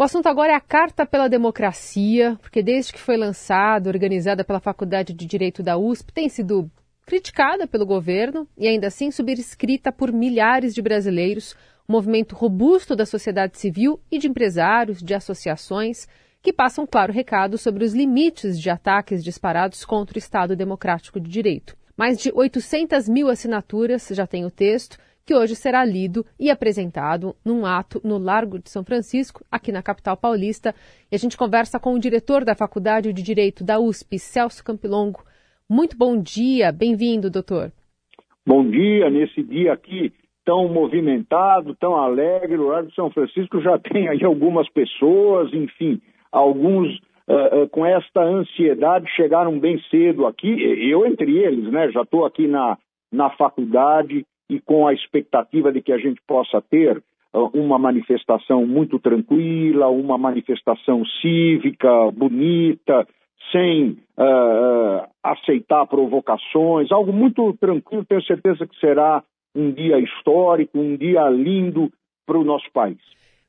O 0.00 0.04
assunto 0.04 0.28
agora 0.28 0.52
é 0.52 0.54
a 0.54 0.60
Carta 0.60 1.04
pela 1.04 1.28
Democracia, 1.28 2.38
porque 2.40 2.62
desde 2.62 2.92
que 2.92 3.00
foi 3.00 3.16
lançada, 3.16 3.90
organizada 3.90 4.44
pela 4.44 4.60
Faculdade 4.60 5.12
de 5.12 5.26
Direito 5.26 5.60
da 5.60 5.76
USP, 5.76 6.12
tem 6.12 6.28
sido 6.28 6.70
criticada 7.04 7.66
pelo 7.66 7.84
governo 7.84 8.46
e 8.56 8.68
ainda 8.68 8.86
assim 8.86 9.10
subscrita 9.10 9.90
por 9.90 10.12
milhares 10.12 10.72
de 10.72 10.80
brasileiros, 10.80 11.56
um 11.88 11.94
movimento 11.94 12.36
robusto 12.36 12.94
da 12.94 13.04
sociedade 13.04 13.58
civil 13.58 13.98
e 14.08 14.20
de 14.20 14.28
empresários, 14.28 15.02
de 15.02 15.14
associações, 15.14 16.06
que 16.40 16.52
passam 16.52 16.84
um 16.84 16.86
claro 16.86 17.12
recado 17.12 17.58
sobre 17.58 17.84
os 17.84 17.92
limites 17.92 18.56
de 18.60 18.70
ataques 18.70 19.24
disparados 19.24 19.84
contra 19.84 20.16
o 20.16 20.20
Estado 20.20 20.54
Democrático 20.54 21.18
de 21.18 21.28
Direito. 21.28 21.76
Mais 21.96 22.20
de 22.20 22.30
800 22.32 23.08
mil 23.08 23.28
assinaturas 23.28 24.06
já 24.12 24.28
tem 24.28 24.44
o 24.44 24.50
texto 24.50 24.96
que 25.28 25.34
hoje 25.34 25.54
será 25.54 25.84
lido 25.84 26.24
e 26.40 26.50
apresentado 26.50 27.36
num 27.44 27.66
ato 27.66 28.00
no 28.02 28.16
Largo 28.16 28.58
de 28.58 28.70
São 28.70 28.82
Francisco, 28.82 29.44
aqui 29.52 29.70
na 29.70 29.82
capital 29.82 30.16
paulista. 30.16 30.74
E 31.12 31.14
a 31.14 31.18
gente 31.18 31.36
conversa 31.36 31.78
com 31.78 31.92
o 31.92 31.98
diretor 31.98 32.46
da 32.46 32.54
Faculdade 32.54 33.12
de 33.12 33.22
Direito 33.22 33.62
da 33.62 33.78
USP, 33.78 34.18
Celso 34.18 34.64
Campilongo. 34.64 35.22
Muito 35.68 35.98
bom 35.98 36.18
dia, 36.18 36.72
bem-vindo, 36.72 37.30
doutor. 37.30 37.70
Bom 38.46 38.66
dia, 38.70 39.10
nesse 39.10 39.42
dia 39.42 39.74
aqui 39.74 40.14
tão 40.46 40.66
movimentado, 40.66 41.74
tão 41.74 41.94
alegre, 41.94 42.56
o 42.56 42.68
Largo 42.68 42.88
de 42.88 42.94
São 42.94 43.10
Francisco 43.10 43.60
já 43.60 43.76
tem 43.92 44.08
aí 44.08 44.24
algumas 44.24 44.66
pessoas, 44.70 45.52
enfim, 45.52 46.00
alguns 46.32 46.88
uh, 47.28 47.64
uh, 47.64 47.68
com 47.68 47.84
esta 47.84 48.22
ansiedade 48.22 49.10
chegaram 49.14 49.60
bem 49.60 49.78
cedo 49.90 50.26
aqui, 50.26 50.48
eu 50.90 51.04
entre 51.04 51.36
eles, 51.36 51.70
né, 51.70 51.90
já 51.90 52.00
estou 52.00 52.24
aqui 52.24 52.46
na, 52.48 52.78
na 53.12 53.28
faculdade, 53.28 54.24
e 54.48 54.60
com 54.60 54.86
a 54.86 54.92
expectativa 54.92 55.72
de 55.72 55.82
que 55.82 55.92
a 55.92 55.98
gente 55.98 56.20
possa 56.26 56.60
ter 56.62 57.02
uh, 57.32 57.50
uma 57.54 57.78
manifestação 57.78 58.66
muito 58.66 58.98
tranquila, 58.98 59.88
uma 59.88 60.16
manifestação 60.16 61.04
cívica, 61.20 62.10
bonita, 62.12 63.06
sem 63.52 63.98
uh, 64.18 65.08
aceitar 65.22 65.86
provocações, 65.86 66.90
algo 66.90 67.12
muito 67.12 67.52
tranquilo. 67.54 68.04
Tenho 68.04 68.22
certeza 68.24 68.66
que 68.66 68.78
será 68.78 69.22
um 69.54 69.70
dia 69.72 69.98
histórico, 69.98 70.78
um 70.78 70.96
dia 70.96 71.28
lindo 71.28 71.90
para 72.26 72.38
o 72.38 72.44
nosso 72.44 72.70
país. 72.72 72.98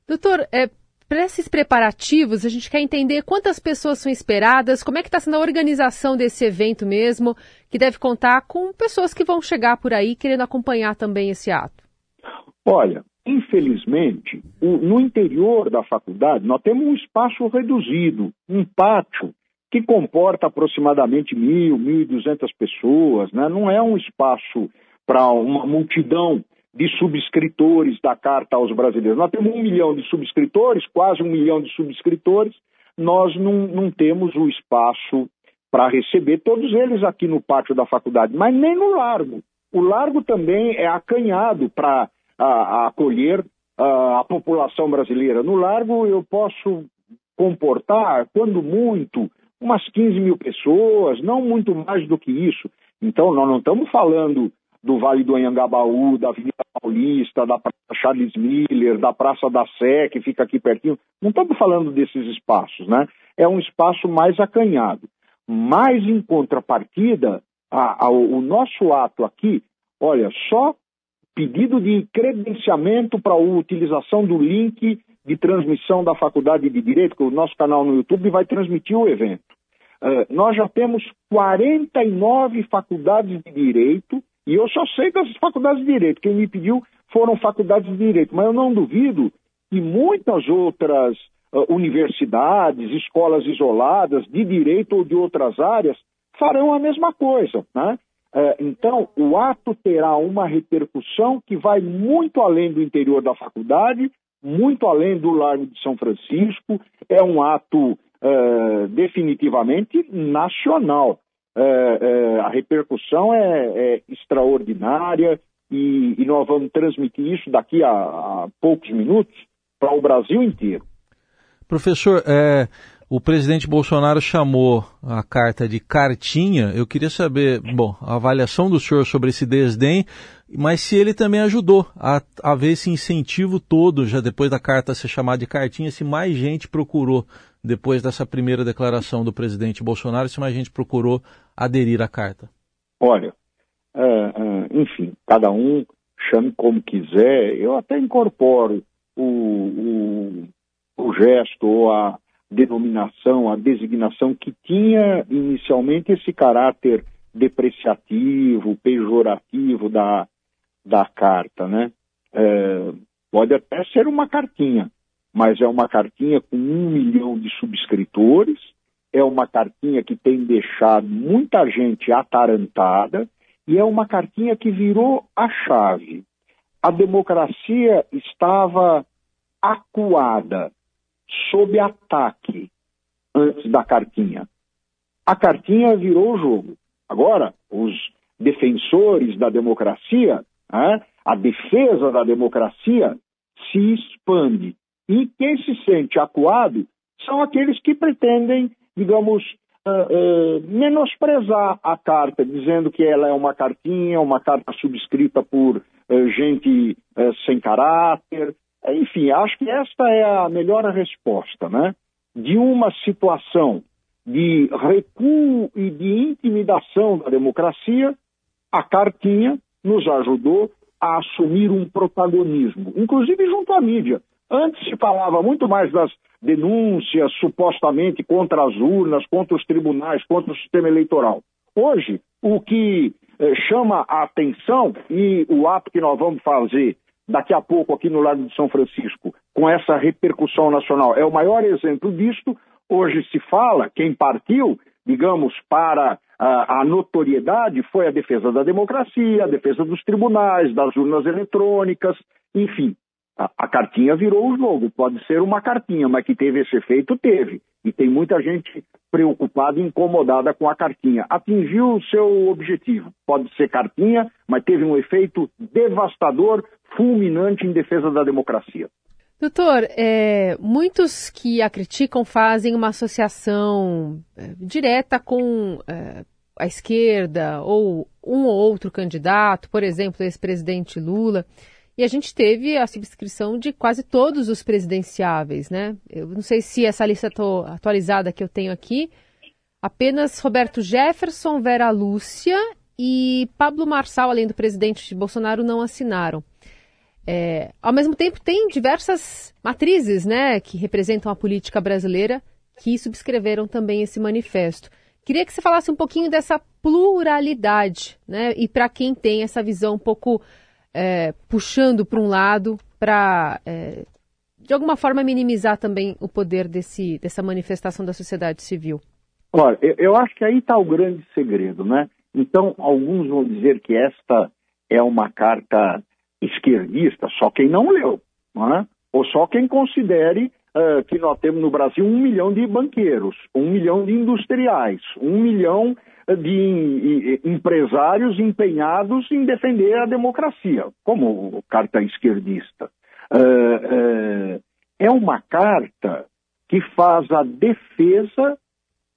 Doutor, 0.08 0.48
é, 0.52 0.70
para 1.10 1.26
esses 1.26 1.48
preparativos, 1.48 2.46
a 2.46 2.50
gente 2.50 2.70
quer 2.70 2.80
entender 2.80 3.24
quantas 3.24 3.58
pessoas 3.58 3.98
são 3.98 4.12
esperadas, 4.12 4.84
como 4.84 5.00
é 5.00 5.02
que 5.02 5.08
está 5.08 5.20
sendo 5.20 5.38
a 5.38 5.40
organização 5.40 6.16
desse 6.16 6.46
evento 6.46 6.86
mesmo, 6.86 7.36
que 7.72 7.80
deve 7.80 7.98
contar 7.98 8.42
com 8.48 8.72
pessoas 8.72 9.12
que 9.12 9.26
vão 9.26 9.42
chegar 9.42 9.78
por 9.78 9.92
aí 9.92 10.16
querendo 10.16 10.42
acompanhar 10.42 10.96
também 10.96 11.32
esse 11.32 11.50
ato. 11.50 11.84
Olha, 12.64 13.04
infelizmente, 13.26 14.40
o, 14.62 14.78
no 14.78 15.02
interior 15.02 15.72
da 15.72 15.82
faculdade, 15.84 16.46
nós 16.46 16.62
temos 16.62 16.86
um 16.86 16.94
espaço 16.94 17.48
reduzido, 17.48 18.32
um 18.48 18.64
pátio 18.64 19.34
que 19.72 19.82
comporta 19.82 20.46
aproximadamente 20.46 21.36
mil, 21.36 21.76
mil 21.76 22.02
e 22.02 22.06
duzentas 22.06 22.52
pessoas, 22.54 23.32
né? 23.32 23.50
não 23.50 23.70
é 23.70 23.82
um 23.82 23.98
espaço 23.98 24.70
para 25.08 25.28
uma 25.32 25.66
multidão 25.66 26.44
de 26.74 26.88
subscritores 26.98 28.00
da 28.02 28.16
Carta 28.16 28.56
aos 28.56 28.72
Brasileiros. 28.76 29.18
Nós 29.18 29.32
temos 29.32 29.54
um 29.54 29.62
milhão 29.62 29.96
de 29.96 30.04
subscritores, 30.10 30.86
quase 30.94 31.24
um 31.24 31.32
milhão 31.32 31.62
de 31.62 31.70
subscritores, 31.74 32.56
nós 32.98 33.36
não, 33.36 33.68
não 33.68 33.92
temos 33.92 34.36
o 34.36 34.48
espaço 34.48 35.30
para 35.72 35.88
receber 35.88 36.40
todos 36.40 36.72
eles 36.74 37.04
aqui 37.04 37.28
no 37.28 37.42
pátio 37.42 37.74
da 37.74 37.86
faculdade, 37.86 38.36
mas 38.36 38.54
nem 38.54 38.76
no 38.76 38.96
largo. 38.96 39.42
O 39.72 39.82
largo 39.82 40.24
também 40.24 40.76
é 40.76 40.88
acanhado 40.88 41.70
para 41.70 42.10
acolher 42.38 43.46
a, 43.78 44.20
a 44.20 44.24
população 44.24 44.90
brasileira. 44.90 45.44
No 45.44 45.56
largo 45.56 46.08
eu 46.08 46.24
posso 46.24 46.86
comportar, 47.38 48.28
quando 48.34 48.62
muito, 48.62 49.30
umas 49.62 49.88
15 49.92 50.20
mil 50.20 50.38
pessoas, 50.38 51.22
não 51.22 51.42
muito 51.42 51.74
mais 51.74 52.08
do 52.08 52.18
que 52.18 52.32
isso. 52.32 52.70
Então, 53.02 53.34
nós 53.34 53.48
não 53.48 53.60
estamos 53.60 53.90
falando 53.90 54.52
do 54.84 54.98
Vale 54.98 55.24
do 55.24 55.36
Anhangabaú, 55.36 56.18
da 56.18 56.30
Avenida 56.30 56.64
Paulista, 56.82 57.46
da 57.46 57.60
Praça 57.60 57.94
Charles 57.94 58.34
Miller, 58.36 58.98
da 58.98 59.14
Praça 59.14 59.50
da 59.50 59.66
Sé, 59.78 60.10
que 60.10 60.22
fica 60.22 60.44
aqui 60.44 60.60
pertinho. 60.60 60.98
Não 61.22 61.30
estamos 61.30 61.58
falando 61.58 61.92
desses 61.92 62.26
espaços, 62.28 62.88
né? 62.88 63.08
É 63.38 63.48
um 63.48 63.60
espaço 63.60 64.08
mais 64.08 64.40
acanhado. 64.40 65.08
Mas, 65.48 66.04
em 66.04 66.22
contrapartida, 66.22 67.42
a, 67.72 68.06
a, 68.06 68.10
o 68.10 68.42
nosso 68.42 68.94
ato 68.94 69.26
aqui, 69.26 69.64
olha, 70.00 70.30
só 70.50 70.76
pedido 71.36 71.80
de 71.80 72.08
credenciamento 72.14 73.20
para 73.20 73.34
a 73.34 73.38
utilização 73.38 74.26
do 74.26 74.38
link 74.38 75.00
de 75.26 75.38
transmissão 75.38 76.04
da 76.04 76.16
Faculdade 76.16 76.70
de 76.70 76.82
Direito, 76.82 77.16
que 77.16 77.24
o 77.24 77.32
nosso 77.32 77.56
canal 77.56 77.84
no 77.84 77.96
YouTube 77.96 78.30
vai 78.30 78.46
transmitir 78.46 78.98
o 78.98 79.08
evento. 79.08 79.44
Uh, 80.02 80.26
nós 80.34 80.56
já 80.56 80.68
temos 80.68 81.04
49 81.30 82.64
faculdades 82.64 83.42
de 83.44 83.52
direito 83.52 84.24
e 84.50 84.56
eu 84.56 84.68
só 84.70 84.84
sei 84.96 85.12
das 85.12 85.32
faculdades 85.38 85.86
de 85.86 85.92
direito. 85.94 86.22
Quem 86.22 86.34
me 86.34 86.48
pediu 86.48 86.82
foram 87.14 87.38
faculdades 87.38 87.88
de 87.88 87.98
direito, 87.98 88.36
mas 88.36 88.48
eu 88.48 88.54
não 88.54 88.74
duvido 88.74 89.32
que 89.70 89.80
muitas 89.80 90.50
outras 90.50 91.16
uh, 91.54 91.72
universidades, 91.72 92.90
escolas 92.90 93.46
isoladas 93.46 94.26
de 94.26 94.44
direito 94.44 94.96
ou 94.96 95.04
de 95.04 95.14
outras 95.14 95.60
áreas 95.60 95.96
farão 96.40 96.74
a 96.74 96.80
mesma 96.80 97.14
coisa. 97.14 97.64
Né? 97.76 98.00
Uh, 98.34 98.56
então, 98.60 99.10
o 99.16 99.38
ato 99.38 99.76
terá 99.84 100.18
uma 100.18 100.48
repercussão 100.48 101.40
que 101.46 101.56
vai 101.56 101.80
muito 101.80 102.42
além 102.42 102.74
do 102.74 102.82
interior 102.82 103.22
da 103.22 103.36
faculdade, 103.36 104.12
muito 104.44 104.88
além 104.88 105.20
do 105.20 105.30
Largo 105.30 105.68
de 105.68 105.80
São 105.84 105.96
Francisco. 105.96 106.82
É 107.08 107.22
um 107.22 107.44
ato 107.44 107.92
uh, 107.92 108.88
definitivamente 108.88 110.04
nacional 110.12 111.20
é, 111.56 111.62
é, 111.62 112.40
a 112.40 112.50
repercussão 112.50 113.34
é, 113.34 113.96
é 113.96 114.02
extraordinária 114.08 115.40
e, 115.72 116.16
e, 116.18 116.26
nós 116.26 116.48
vamos 116.48 116.72
transmitir 116.72 117.26
isso 117.34 117.50
daqui 117.50 117.84
a, 117.84 117.90
a 117.90 118.48
poucos 118.60 118.90
minutos 118.90 119.34
para 119.80 119.94
o 119.94 120.02
Brasil 120.02 120.42
inteiro. 120.42 120.84
Professor, 121.68 122.24
é, 122.26 122.68
o 123.10 123.20
presidente 123.20 123.68
Bolsonaro 123.68 124.22
chamou 124.22 124.86
a 125.02 125.24
carta 125.24 125.68
de 125.68 125.80
cartinha. 125.80 126.72
Eu 126.76 126.86
queria 126.86 127.10
saber, 127.10 127.60
bom, 127.60 127.96
a 128.02 128.16
avaliação 128.16 128.70
do 128.70 128.80
senhor 128.80 129.04
sobre 129.06 129.32
esse 129.32 129.46
desdém, 129.48 130.06
mas 130.48 130.82
se 130.82 130.96
ele 130.96 131.14
também 131.14 131.40
ajudou 131.42 131.88
a, 131.96 132.22
ver 132.56 132.74
esse 132.74 132.92
incentivo 132.92 133.60
todo, 133.60 134.06
já 134.06 134.22
depois 134.22 134.52
da 134.52 134.60
carta 134.60 134.94
ser 134.94 135.08
chamada 135.08 135.40
de 135.40 135.48
cartinha, 135.48 135.90
se 135.90 136.04
mais 136.04 136.36
gente 136.36 136.68
procurou 136.68 137.26
depois 137.64 138.02
dessa 138.02 138.26
primeira 138.26 138.64
declaração 138.64 139.24
do 139.24 139.34
presidente 139.34 139.84
Bolsonaro, 139.84 140.30
se 140.30 140.40
mais 140.40 140.54
gente 140.54 140.72
procurou 140.72 141.22
aderir 141.56 142.02
à 142.02 142.08
carta? 142.08 142.50
Olha, 143.00 143.34
uh, 143.96 144.02
uh, 144.02 144.82
enfim, 144.82 145.14
cada 145.28 145.52
um 145.52 145.86
chame 146.30 146.54
como 146.56 146.82
quiser, 146.82 147.56
eu 147.56 147.78
até 147.78 147.98
incorporo 147.98 148.84
o, 149.16 149.24
o, 149.24 150.48
o 150.98 151.14
gesto 151.14 151.66
ou 151.68 151.92
a 151.92 152.18
denominação, 152.50 153.52
a 153.52 153.56
designação 153.56 154.34
que 154.34 154.54
tinha 154.64 155.26
inicialmente 155.30 156.12
esse 156.12 156.34
caráter 156.34 157.06
depreciativo, 157.34 158.76
pejorativo 158.78 159.88
da, 159.88 160.28
da 160.86 161.06
carta, 161.06 161.68
né? 161.68 161.92
É, 162.34 162.92
pode 163.32 163.54
até 163.54 163.84
ser 163.86 164.08
uma 164.08 164.28
cartinha, 164.28 164.92
mas 165.34 165.60
é 165.62 165.68
uma 165.68 165.88
cartinha 165.88 166.42
com 166.42 166.58
um 166.58 166.90
milhão 166.90 167.38
de 167.38 167.50
subscritores, 167.60 168.60
é 169.12 169.24
uma 169.24 169.48
cartinha 169.48 170.04
que 170.04 170.16
tem 170.16 170.44
deixado 170.46 171.08
muita 171.08 171.70
gente 171.70 172.12
atarantada 172.12 173.28
e 173.68 173.78
é 173.78 173.84
uma 173.84 174.08
cartinha 174.08 174.56
que 174.56 174.72
virou 174.72 175.26
a 175.36 175.50
chave. 175.50 176.24
A 176.82 176.92
democracia 176.92 178.06
estava 178.12 179.06
acuada, 179.62 180.72
sob 181.52 181.78
ataque, 181.78 182.72
antes 183.36 183.70
da 183.70 183.84
cartinha. 183.84 184.48
A 185.26 185.36
cartinha 185.36 185.96
virou 185.96 186.34
o 186.34 186.38
jogo. 186.38 186.78
Agora, 187.08 187.54
os 187.70 187.94
defensores 188.40 189.38
da 189.38 189.50
democracia, 189.50 190.44
né, 190.72 191.02
a 191.26 191.36
defesa 191.36 192.12
da 192.12 192.24
democracia, 192.24 193.16
se 193.72 193.94
expande. 193.94 194.76
E 195.10 195.26
quem 195.40 195.58
se 195.58 195.76
sente 195.86 196.20
acuado 196.20 196.86
são 197.26 197.42
aqueles 197.42 197.82
que 197.82 197.96
pretendem, 197.96 198.70
digamos, 198.96 199.44
uh, 199.88 199.92
uh, 199.92 200.68
menosprezar 200.68 201.80
a 201.82 201.98
carta, 201.98 202.46
dizendo 202.46 202.92
que 202.92 203.04
ela 203.04 203.28
é 203.28 203.34
uma 203.34 203.56
cartinha, 203.56 204.22
uma 204.22 204.40
carta 204.40 204.72
subscrita 204.74 205.42
por 205.42 205.78
uh, 205.78 206.30
gente 206.30 206.96
sem 207.48 207.60
caráter. 207.60 208.56
Enfim, 208.88 209.32
acho 209.32 209.58
que 209.58 209.68
esta 209.68 210.08
é 210.10 210.24
a 210.24 210.48
melhor 210.48 210.86
resposta, 210.86 211.68
né? 211.68 211.96
De 212.36 212.56
uma 212.56 212.92
situação 213.04 213.82
de 214.26 214.70
recuo 214.72 215.72
e 215.76 215.90
de 215.90 216.14
intimidação 216.20 217.18
da 217.18 217.30
democracia, 217.30 218.14
a 218.72 218.84
cartinha 218.84 219.58
nos 219.84 220.08
ajudou 220.08 220.70
a 221.02 221.18
assumir 221.18 221.72
um 221.72 221.90
protagonismo, 221.90 222.94
inclusive 222.96 223.44
junto 223.48 223.74
à 223.74 223.82
mídia 223.82 224.22
Antes 224.52 224.84
se 224.88 224.98
falava 224.98 225.42
muito 225.44 225.68
mais 225.68 225.92
das 225.92 226.12
denúncias 226.42 227.32
supostamente 227.34 228.24
contra 228.24 228.64
as 228.64 228.76
urnas, 228.76 229.26
contra 229.28 229.56
os 229.56 229.66
tribunais, 229.66 230.26
contra 230.26 230.52
o 230.52 230.56
sistema 230.56 230.88
eleitoral. 230.88 231.42
Hoje, 231.76 232.20
o 232.42 232.60
que 232.60 233.14
eh, 233.40 233.56
chama 233.68 234.06
a 234.08 234.24
atenção 234.24 234.94
e 235.10 235.46
o 235.50 235.68
ato 235.68 235.92
que 235.92 236.02
nós 236.02 236.18
vamos 236.18 236.42
fazer 236.42 236.98
daqui 237.28 237.54
a 237.54 237.62
pouco 237.62 237.94
aqui 237.94 238.10
no 238.10 238.22
Lago 238.22 238.44
de 238.44 238.56
São 238.56 238.68
Francisco, 238.68 239.34
com 239.54 239.70
essa 239.70 239.96
repercussão 239.98 240.72
nacional, 240.72 241.16
é 241.16 241.24
o 241.24 241.32
maior 241.32 241.64
exemplo 241.64 242.12
disto. 242.12 242.58
Hoje 242.90 243.24
se 243.32 243.40
fala, 243.52 243.90
quem 243.94 244.16
partiu, 244.16 244.80
digamos, 245.06 245.54
para 245.70 246.18
a 246.40 246.84
notoriedade 246.86 247.84
foi 247.92 248.08
a 248.08 248.12
defesa 248.12 248.52
da 248.52 248.64
democracia, 248.64 249.44
a 249.44 249.48
defesa 249.48 249.86
dos 249.86 250.02
tribunais, 250.04 250.74
das 250.74 250.96
urnas 250.96 251.26
eletrônicas, 251.26 252.18
enfim. 252.56 252.96
A, 253.40 253.50
a, 253.58 253.68
cartinha 253.70 254.18
virou 254.18 254.52
o 254.52 254.58
jogo. 254.58 254.92
Pode 254.92 255.26
ser 255.26 255.42
uma 255.42 255.62
cartinha, 255.62 256.10
mas 256.10 256.26
que 256.26 256.36
teve 256.36 256.60
esse 256.60 256.76
efeito, 256.76 257.18
teve. 257.18 257.62
E 257.86 257.94
tem 257.94 258.10
muita 258.10 258.42
gente 258.42 258.84
preocupada 259.10 259.80
e 259.80 259.84
incomodada 259.84 260.54
com 260.54 260.70
a 260.70 260.76
cartinha. 260.76 261.26
Atingiu 261.30 261.96
o 261.96 262.04
seu 262.04 262.50
objetivo. 262.50 263.14
Pode 263.26 263.50
ser 263.56 263.70
cartinha, 263.70 264.30
mas 264.46 264.66
teve 264.66 264.84
um 264.84 264.98
efeito 264.98 265.50
devastador, 265.58 266.66
fulminante 266.98 267.66
em 267.66 267.72
defesa 267.72 268.12
da 268.12 268.26
democracia. 268.26 268.90
Doutor, 269.40 269.88
é, 269.98 270.58
muitos 270.60 271.30
que 271.30 271.62
a 271.62 271.70
criticam 271.70 272.26
fazem 272.26 272.76
uma 272.76 272.90
associação 272.90 274.20
é, 274.36 274.54
direta 274.60 275.18
com 275.18 275.80
é, 275.88 276.26
a 276.60 276.66
esquerda 276.66 277.62
ou 277.62 278.06
um 278.22 278.44
ou 278.44 278.70
outro 278.70 278.92
candidato, 278.92 279.70
por 279.70 279.82
exemplo, 279.82 280.26
ex-presidente 280.26 281.00
Lula. 281.00 281.46
E 282.00 282.04
a 282.04 282.08
gente 282.08 282.34
teve 282.34 282.78
a 282.78 282.88
subscrição 282.88 283.60
de 283.60 283.74
quase 283.74 284.04
todos 284.04 284.48
os 284.48 284.64
presidenciáveis, 284.64 285.70
né? 285.70 285.98
Eu 286.10 286.28
não 286.28 286.42
sei 286.42 286.62
se 286.62 286.86
essa 286.86 287.06
lista 287.06 287.30
atualizada 287.66 288.32
que 288.32 288.42
eu 288.42 288.48
tenho 288.48 288.72
aqui, 288.72 289.12
apenas 289.82 290.40
Roberto 290.40 290.82
Jefferson, 290.82 291.60
Vera 291.62 291.92
Lúcia 291.92 292.58
e 292.98 293.50
Pablo 293.58 293.86
Marçal, 293.86 294.30
além 294.30 294.48
do 294.48 294.54
presidente 294.54 295.14
Bolsonaro, 295.14 295.62
não 295.62 295.82
assinaram. 295.82 296.42
É, 297.28 297.74
ao 297.82 297.92
mesmo 297.92 298.16
tempo, 298.16 298.40
tem 298.40 298.70
diversas 298.70 299.54
matrizes, 299.62 300.26
né, 300.26 300.62
que 300.62 300.78
representam 300.78 301.30
a 301.30 301.36
política 301.36 301.82
brasileira 301.82 302.42
que 302.82 302.98
subscreveram 302.98 303.68
também 303.68 304.04
esse 304.04 304.22
manifesto. 304.22 304.90
Queria 305.26 305.46
que 305.46 305.52
você 305.52 305.62
falasse 305.62 305.92
um 305.92 305.98
pouquinho 305.98 306.30
dessa 306.30 306.62
pluralidade, 306.82 308.18
né, 308.26 308.54
e 308.56 308.70
para 308.70 308.88
quem 308.88 309.14
tem 309.14 309.44
essa 309.44 309.62
visão 309.62 309.96
um 309.96 310.00
pouco 310.00 310.42
é, 310.94 311.34
puxando 311.50 312.06
para 312.06 312.22
um 312.22 312.28
lado 312.28 312.78
para, 313.00 313.60
é, 313.66 314.06
de 314.60 314.74
alguma 314.74 314.96
forma, 314.96 315.24
minimizar 315.24 315.78
também 315.78 316.16
o 316.20 316.28
poder 316.28 316.68
desse, 316.68 317.20
dessa 317.20 317.42
manifestação 317.42 318.06
da 318.06 318.14
sociedade 318.14 318.62
civil? 318.62 319.00
Olha, 319.52 319.78
eu, 319.82 319.96
eu 319.98 320.16
acho 320.16 320.36
que 320.36 320.46
aí 320.46 320.60
está 320.60 320.78
o 320.78 320.86
grande 320.86 321.26
segredo, 321.34 321.84
né? 321.84 322.10
Então, 322.34 322.76
alguns 322.78 323.28
vão 323.28 323.44
dizer 323.44 323.80
que 323.80 323.96
esta 323.96 324.52
é 324.90 325.02
uma 325.02 325.32
carta 325.32 326.04
esquerdista, 326.42 327.28
só 327.40 327.50
quem 327.50 327.68
não 327.68 327.90
leu, 327.90 328.22
não 328.54 328.76
é? 328.76 328.86
ou 329.12 329.26
só 329.26 329.48
quem 329.48 329.68
considere 329.68 330.52
uh, 330.76 331.04
que 331.06 331.18
nós 331.18 331.40
temos 331.40 331.62
no 331.62 331.72
Brasil 331.72 332.06
um 332.06 332.20
milhão 332.20 332.54
de 332.54 332.66
banqueiros, 332.68 333.36
um 333.54 333.70
milhão 333.72 334.06
de 334.06 334.14
industriais, 334.14 335.02
um 335.20 335.40
milhão 335.40 335.96
de 336.36 337.42
empresários 337.44 338.40
empenhados 338.40 339.30
em 339.32 339.46
defender 339.46 339.98
a 339.98 340.06
democracia, 340.06 340.86
como 341.04 341.64
carta 341.70 342.02
esquerdista. 342.02 342.90
Uh, 343.32 344.56
uh, 344.56 344.64
é 345.00 345.10
uma 345.10 345.42
carta 345.42 346.26
que 346.68 346.82
faz 346.96 347.30
a 347.32 347.44
defesa 347.44 348.58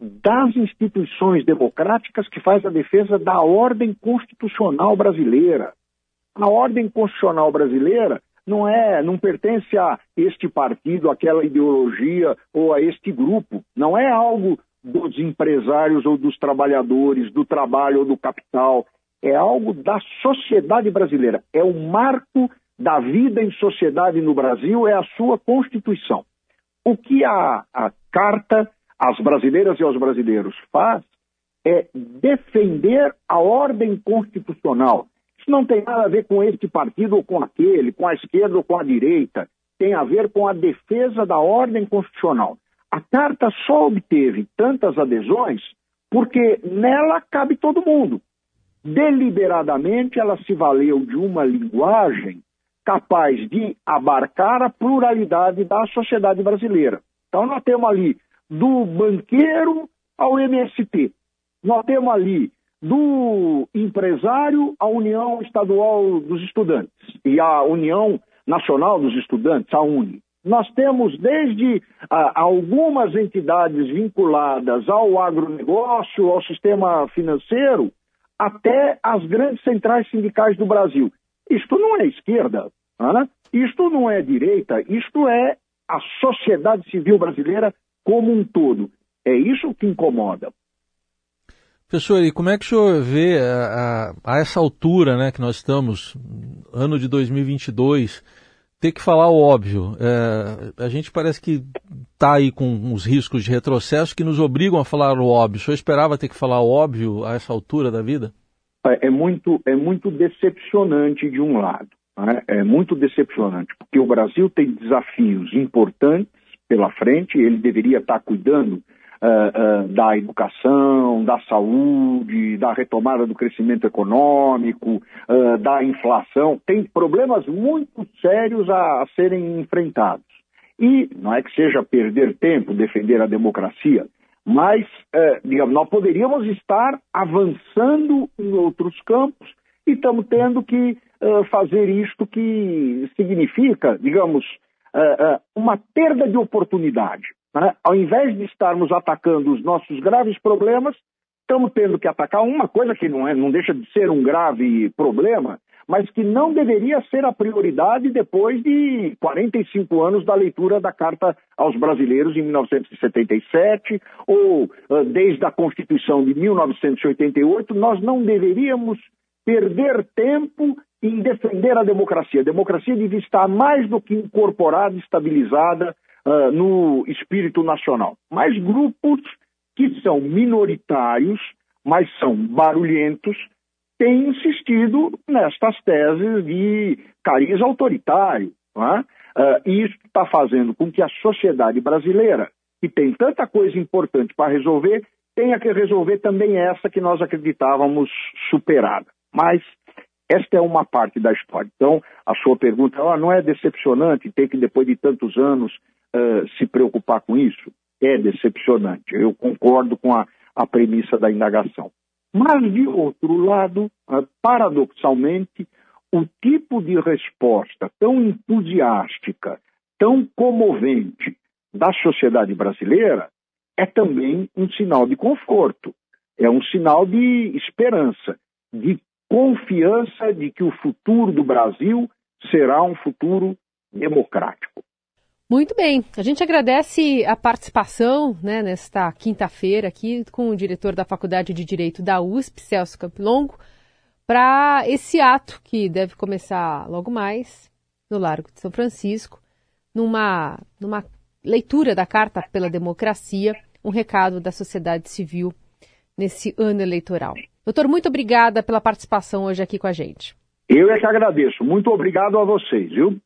das 0.01 0.57
instituições 0.57 1.45
democráticas, 1.45 2.29
que 2.29 2.41
faz 2.41 2.65
a 2.67 2.71
defesa 2.71 3.19
da 3.19 3.41
ordem 3.41 3.95
constitucional 3.95 4.97
brasileira. 4.97 5.73
A 6.35 6.49
ordem 6.49 6.89
constitucional 6.89 7.53
brasileira 7.53 8.21
não 8.47 8.67
é, 8.67 9.03
não 9.03 9.17
pertence 9.17 9.79
a 9.79 9.99
este 10.17 10.49
partido, 10.49 11.11
aquela 11.11 11.45
ideologia 11.45 12.37
ou 12.53 12.73
a 12.73 12.81
este 12.81 13.13
grupo. 13.13 13.63
Não 13.77 13.97
é 13.97 14.11
algo 14.11 14.59
dos 14.83 15.19
empresários 15.19 16.05
ou 16.05 16.17
dos 16.17 16.37
trabalhadores, 16.39 17.33
do 17.33 17.45
trabalho 17.45 18.01
ou 18.01 18.05
do 18.05 18.17
capital. 18.17 18.87
É 19.23 19.35
algo 19.35 19.73
da 19.73 19.99
sociedade 20.21 20.91
brasileira. 20.91 21.45
É 21.53 21.63
o 21.63 21.73
marco 21.73 22.51
da 22.79 22.99
vida 22.99 23.43
em 23.43 23.51
sociedade 23.53 24.21
no 24.21 24.35
Brasil, 24.35 24.89
é 24.89 24.95
a 24.95 25.05
sua 25.17 25.39
Constituição. 25.39 26.25
O 26.85 26.97
que 26.97 27.25
a, 27.25 27.65
a 27.73 27.93
Carta 28.11 28.69
às 28.99 29.19
brasileiras 29.21 29.79
e 29.79 29.83
aos 29.83 29.97
brasileiros 29.97 30.55
faz 30.71 31.03
é 31.65 31.87
defender 31.95 33.15
a 33.29 33.39
ordem 33.39 33.97
constitucional. 33.97 35.07
Isso 35.39 35.51
não 35.51 35.65
tem 35.65 35.83
nada 35.83 36.05
a 36.05 36.09
ver 36.09 36.25
com 36.27 36.43
este 36.43 36.69
partido 36.69 37.17
ou 37.17 37.25
com 37.25 37.43
aquele, 37.43 37.93
com 37.93 38.07
a 38.07 38.15
esquerda 38.15 38.57
ou 38.57 38.63
com 38.63 38.79
a 38.79 38.85
direita. 38.85 39.49
Tem 39.79 39.95
a 39.95 40.05
ver 40.05 40.31
com 40.31 40.47
a 40.47 40.53
defesa 40.53 41.27
da 41.27 41.39
ordem 41.39 41.87
constitucional. 41.87 42.57
A 42.93 43.01
carta 43.01 43.49
só 43.67 43.87
obteve 43.87 44.47
tantas 44.55 44.99
adesões 44.99 45.63
porque 46.11 46.61
nela 46.63 47.23
cabe 47.23 47.57
todo 47.57 47.85
mundo. 47.85 48.21
Deliberadamente, 48.85 50.21
ela 50.21 50.37
se 50.45 50.53
valeu 50.53 51.01
de 51.01 51.17
uma 51.17 51.43
linguagem 51.43 52.43
capaz 52.85 53.49
de 53.49 53.75
abarcar 53.87 54.63
a 54.63 54.69
pluralidade 54.69 55.65
da 55.65 55.87
sociedade 55.87 56.43
brasileira. 56.43 57.01
Então, 57.29 57.47
nós 57.47 57.63
temos 57.63 57.89
ali 57.89 58.19
do 58.51 58.85
banqueiro 58.85 59.89
ao 60.19 60.39
MST, 60.39 61.13
nós 61.65 61.87
temos 61.87 62.13
ali 62.13 62.53
do 62.83 63.67
empresário 63.75 64.75
à 64.79 64.87
União 64.87 65.41
Estadual 65.41 66.21
dos 66.21 66.43
Estudantes 66.43 66.93
e 67.25 67.41
à 67.41 67.63
União 67.63 68.21
Nacional 68.47 69.01
dos 69.01 69.15
Estudantes, 69.15 69.73
a 69.73 69.81
UNE. 69.81 70.21
Nós 70.45 70.69
temos 70.75 71.17
desde 71.19 71.83
ah, 72.11 72.33
algumas 72.35 73.15
entidades 73.15 73.87
vinculadas 73.89 74.89
ao 74.89 75.21
agronegócio, 75.21 76.29
ao 76.31 76.43
sistema 76.43 77.07
financeiro, 77.09 77.93
até 78.39 78.99
as 79.03 79.25
grandes 79.27 79.63
centrais 79.63 80.09
sindicais 80.11 80.57
do 80.57 80.67
Brasil. 80.67 81.13
Isto 81.49 81.79
não 81.79 82.01
é 82.01 82.07
esquerda, 82.07 82.71
né? 82.99 83.29
isto 83.53 83.89
não 83.89 84.11
é 84.11 84.21
direita, 84.21 84.81
isto 84.89 85.29
é 85.29 85.57
a 85.89 86.01
sociedade 86.21 86.91
civil 86.91 87.19
brasileira 87.19 87.73
como 88.05 88.33
um 88.33 88.45
todo. 88.45 88.91
É 89.25 89.35
isso 89.35 89.73
que 89.75 89.87
incomoda. 89.87 90.53
Professor, 91.87 92.25
e 92.25 92.33
como 92.33 92.49
é 92.49 92.59
que 92.59 92.65
o 92.65 92.69
senhor 92.69 93.03
vê 93.03 93.39
a, 93.39 94.15
a, 94.25 94.35
a 94.35 94.41
essa 94.41 94.59
altura 94.59 95.17
né, 95.17 95.31
que 95.31 95.41
nós 95.41 95.57
estamos, 95.57 96.17
ano 96.73 96.99
de 96.99 97.07
2022, 97.07 98.25
ter 98.83 98.91
que 98.91 99.01
falar 99.01 99.31
o 99.31 99.41
óbvio. 99.41 99.97
É, 100.01 100.85
a 100.85 100.89
gente 100.89 101.13
parece 101.13 101.41
que 101.41 101.63
está 102.15 102.35
aí 102.35 102.51
com 102.51 102.93
os 102.93 103.07
riscos 103.07 103.45
de 103.45 103.51
retrocesso 103.53 104.15
que 104.15 104.25
nos 104.25 104.41
obrigam 104.41 104.81
a 104.81 104.85
falar 104.85 105.17
o 105.17 105.29
óbvio. 105.29 105.61
Senhor 105.61 105.77
esperava 105.77 106.19
ter 106.19 106.29
que 106.29 106.35
falar 106.35 106.61
o 106.61 106.69
óbvio 106.69 107.25
a 107.25 107.35
essa 107.35 107.53
altura 107.53 107.93
da 107.93 108.03
vida? 108.03 108.33
É, 108.85 109.07
é 109.07 109.11
muito, 109.11 109.61
é 109.65 109.77
muito 109.77 110.11
decepcionante 110.11 111.31
de 111.31 111.41
um 111.41 111.61
lado. 111.61 111.91
Né? 112.19 112.43
É 112.49 112.65
muito 112.65 112.97
decepcionante, 112.97 113.73
porque 113.79 114.01
o 114.01 114.07
Brasil 114.07 114.51
tem 114.51 114.73
desafios 114.73 115.55
importantes 115.55 116.33
pela 116.69 116.91
frente, 116.91 117.39
ele 117.39 117.59
deveria 117.59 117.99
estar 117.99 118.19
cuidando 118.19 118.83
uh, 119.23 119.85
uh, 119.85 119.89
da 119.89 120.19
educação, 120.19 121.25
da 121.25 121.39
saúde, 121.43 122.57
da 122.59 122.73
retomada 122.73 123.27
do 123.27 123.35
crescimento 123.35 123.87
econômico, 123.87 125.01
uh, 125.29 125.59
da 125.59 125.83
inflação. 125.85 126.61
Tem 126.67 126.85
problemas 126.85 127.47
muito 127.47 128.07
sérios 128.21 128.69
a, 128.69 129.03
a 129.03 129.07
serem 129.15 129.61
enfrentados. 129.61 130.27
E 130.79 131.09
não 131.17 131.33
é 131.33 131.43
que 131.43 131.55
seja 131.55 131.83
perder 131.85 132.37
tempo 132.37 132.75
defender 132.75 133.21
a 133.21 133.27
democracia, 133.27 134.07
mas, 134.45 134.85
digamos, 135.45 135.73
nós 135.73 135.89
poderíamos 135.89 136.45
estar 136.49 136.99
avançando 137.13 138.29
em 138.37 138.53
outros 138.55 139.01
campos 139.03 139.49
e 139.87 139.93
estamos 139.93 140.27
tendo 140.27 140.61
que 140.65 140.99
fazer 141.51 141.89
isto 141.89 142.27
que 142.27 143.09
significa, 143.15 143.97
digamos, 144.01 144.45
uma 145.55 145.79
perda 145.95 146.27
de 146.27 146.37
oportunidade. 146.37 147.29
Né? 147.55 147.75
Ao 147.85 147.95
invés 147.95 148.37
de 148.37 148.45
estarmos 148.45 148.91
atacando 148.93 149.53
os 149.53 149.63
nossos 149.63 150.01
graves 150.01 150.39
problemas, 150.39 150.97
estamos 151.41 151.73
tendo 151.73 151.99
que 151.99 152.09
atacar 152.09 152.43
uma 152.43 152.67
coisa 152.67 152.95
que 152.95 153.09
não, 153.09 153.29
é, 153.29 153.35
não 153.35 153.51
deixa 153.51 153.75
de 153.75 153.91
ser 153.93 154.11
um 154.11 154.23
grave 154.23 154.91
problema, 154.91 155.59
mas 155.87 156.09
que 156.11 156.23
não 156.23 156.55
deveria 156.55 157.03
ser 157.11 157.25
a 157.25 157.33
prioridade 157.33 158.11
depois 158.11 158.63
de 158.63 159.17
45 159.21 160.03
anos 160.03 160.25
da 160.25 160.35
leitura 160.35 160.81
da 160.81 160.93
Carta 160.93 161.37
aos 161.57 161.77
Brasileiros 161.77 162.37
em 162.37 162.43
1977, 162.43 164.01
ou 164.27 164.71
desde 165.13 165.45
a 165.45 165.51
Constituição 165.51 166.25
de 166.25 166.35
1988, 166.35 167.75
nós 167.75 168.01
não 168.01 168.23
deveríamos 168.23 168.99
perder 169.45 170.07
tempo 170.15 170.77
em 171.03 171.21
defender 171.21 171.77
a 171.77 171.83
democracia. 171.83 172.41
A 172.43 172.45
democracia 172.45 172.95
devia 172.95 173.19
estar 173.19 173.49
mais 173.49 173.89
do 173.89 174.01
que 174.01 174.15
incorporada, 174.15 174.97
estabilizada 174.97 175.95
uh, 176.27 176.51
no 176.53 177.05
espírito 177.07 177.63
nacional. 177.63 178.17
Mas 178.31 178.57
grupos 178.59 179.21
que 179.77 180.01
são 180.03 180.21
minoritários, 180.21 181.41
mas 181.85 182.09
são 182.19 182.35
barulhentos, 182.37 183.37
têm 183.99 184.29
insistido 184.29 185.19
nestas 185.29 185.77
teses 185.83 186.45
de 186.45 186.99
cariz 187.25 187.61
autoritário. 187.61 188.53
Uh, 188.77 189.05
e 189.67 189.83
isso 189.85 189.95
está 190.05 190.27
fazendo 190.27 190.75
com 190.75 190.91
que 190.91 191.03
a 191.03 191.09
sociedade 191.21 191.81
brasileira, 191.81 192.51
que 192.81 192.89
tem 192.89 193.13
tanta 193.13 193.47
coisa 193.47 193.79
importante 193.79 194.35
para 194.35 194.53
resolver, 194.53 195.07
tenha 195.35 195.59
que 195.59 195.73
resolver 195.73 196.19
também 196.19 196.59
essa 196.59 196.91
que 196.91 197.01
nós 197.01 197.21
acreditávamos 197.23 198.11
superada. 198.51 199.07
Mas 199.35 199.63
esta 200.31 200.57
é 200.57 200.61
uma 200.61 200.85
parte 200.85 201.21
da 201.21 201.33
história. 201.33 201.71
Então, 201.77 202.03
a 202.27 202.35
sua 202.37 202.57
pergunta 202.57 203.03
oh, 203.03 203.17
não 203.17 203.33
é 203.33 203.43
decepcionante 203.43 204.33
ter 204.33 204.49
que, 204.49 204.57
depois 204.57 204.87
de 204.87 204.97
tantos 204.97 205.37
anos, 205.37 205.73
uh, 206.15 206.49
se 206.59 206.67
preocupar 206.67 207.21
com 207.21 207.37
isso? 207.37 207.73
É 208.01 208.19
decepcionante. 208.19 209.15
Eu 209.15 209.35
concordo 209.35 209.97
com 209.97 210.15
a, 210.15 210.27
a 210.55 210.67
premissa 210.67 211.19
da 211.19 211.31
indagação. 211.31 211.91
Mas, 212.35 212.73
de 212.73 212.87
outro 212.87 213.37
lado, 213.45 213.91
uh, 214.09 214.27
paradoxalmente, 214.41 215.67
o 216.13 216.27
tipo 216.43 216.83
de 216.83 216.99
resposta 217.01 217.91
tão 217.99 218.21
entusiástica, 218.23 219.61
tão 219.99 220.27
comovente 220.37 221.37
da 221.73 221.93
sociedade 221.95 222.55
brasileira 222.55 223.31
é 223.79 223.87
também 223.87 224.49
um 224.57 224.69
sinal 224.71 225.07
de 225.07 225.17
conforto, 225.17 225.95
é 226.39 226.49
um 226.51 226.63
sinal 226.63 227.07
de 227.07 227.57
esperança, 227.57 228.37
de 228.73 228.99
confiança 229.29 230.33
de 230.35 230.51
que 230.51 230.63
o 230.63 230.71
futuro 230.83 231.33
do 231.33 231.43
Brasil 231.43 232.11
será 232.51 232.83
um 232.83 232.95
futuro 232.97 233.57
democrático. 233.93 234.83
Muito 235.53 235.75
bem, 235.75 236.03
a 236.17 236.23
gente 236.23 236.43
agradece 236.43 237.27
a 237.27 237.37
participação 237.37 238.35
né, 238.43 238.63
nesta 238.63 239.13
quinta-feira 239.13 239.87
aqui 239.87 240.25
com 240.33 240.49
o 240.49 240.57
diretor 240.57 240.95
da 240.95 241.05
Faculdade 241.05 241.53
de 241.53 241.63
Direito 241.63 242.03
da 242.03 242.23
USP, 242.23 242.63
Celso 242.63 242.99
Campilongo, 242.99 243.59
para 244.27 244.85
esse 244.87 245.21
ato 245.21 245.61
que 245.63 245.91
deve 245.91 246.17
começar 246.17 246.89
logo 246.89 247.11
mais 247.11 247.71
no 248.11 248.17
Largo 248.17 248.51
de 248.51 248.63
São 248.63 248.71
Francisco, 248.71 249.43
numa, 249.95 250.59
numa 250.81 251.05
leitura 251.45 251.95
da 251.95 252.07
Carta 252.07 252.43
pela 252.51 252.71
Democracia, 252.71 253.55
um 253.85 253.91
recado 253.91 254.41
da 254.41 254.51
sociedade 254.51 255.11
civil 255.11 255.53
nesse 256.17 256.55
ano 256.57 256.81
eleitoral. 256.81 257.35
Doutor, 257.63 257.87
muito 257.89 258.09
obrigada 258.09 258.63
pela 258.63 258.81
participação 258.81 259.45
hoje 259.45 259.63
aqui 259.63 259.79
com 259.79 259.87
a 259.87 259.93
gente. 259.93 260.35
Eu 260.67 260.91
é 260.91 260.99
que 260.99 261.05
agradeço. 261.05 261.63
Muito 261.63 261.91
obrigado 261.91 262.39
a 262.39 262.45
vocês, 262.47 262.89
viu? 262.89 263.21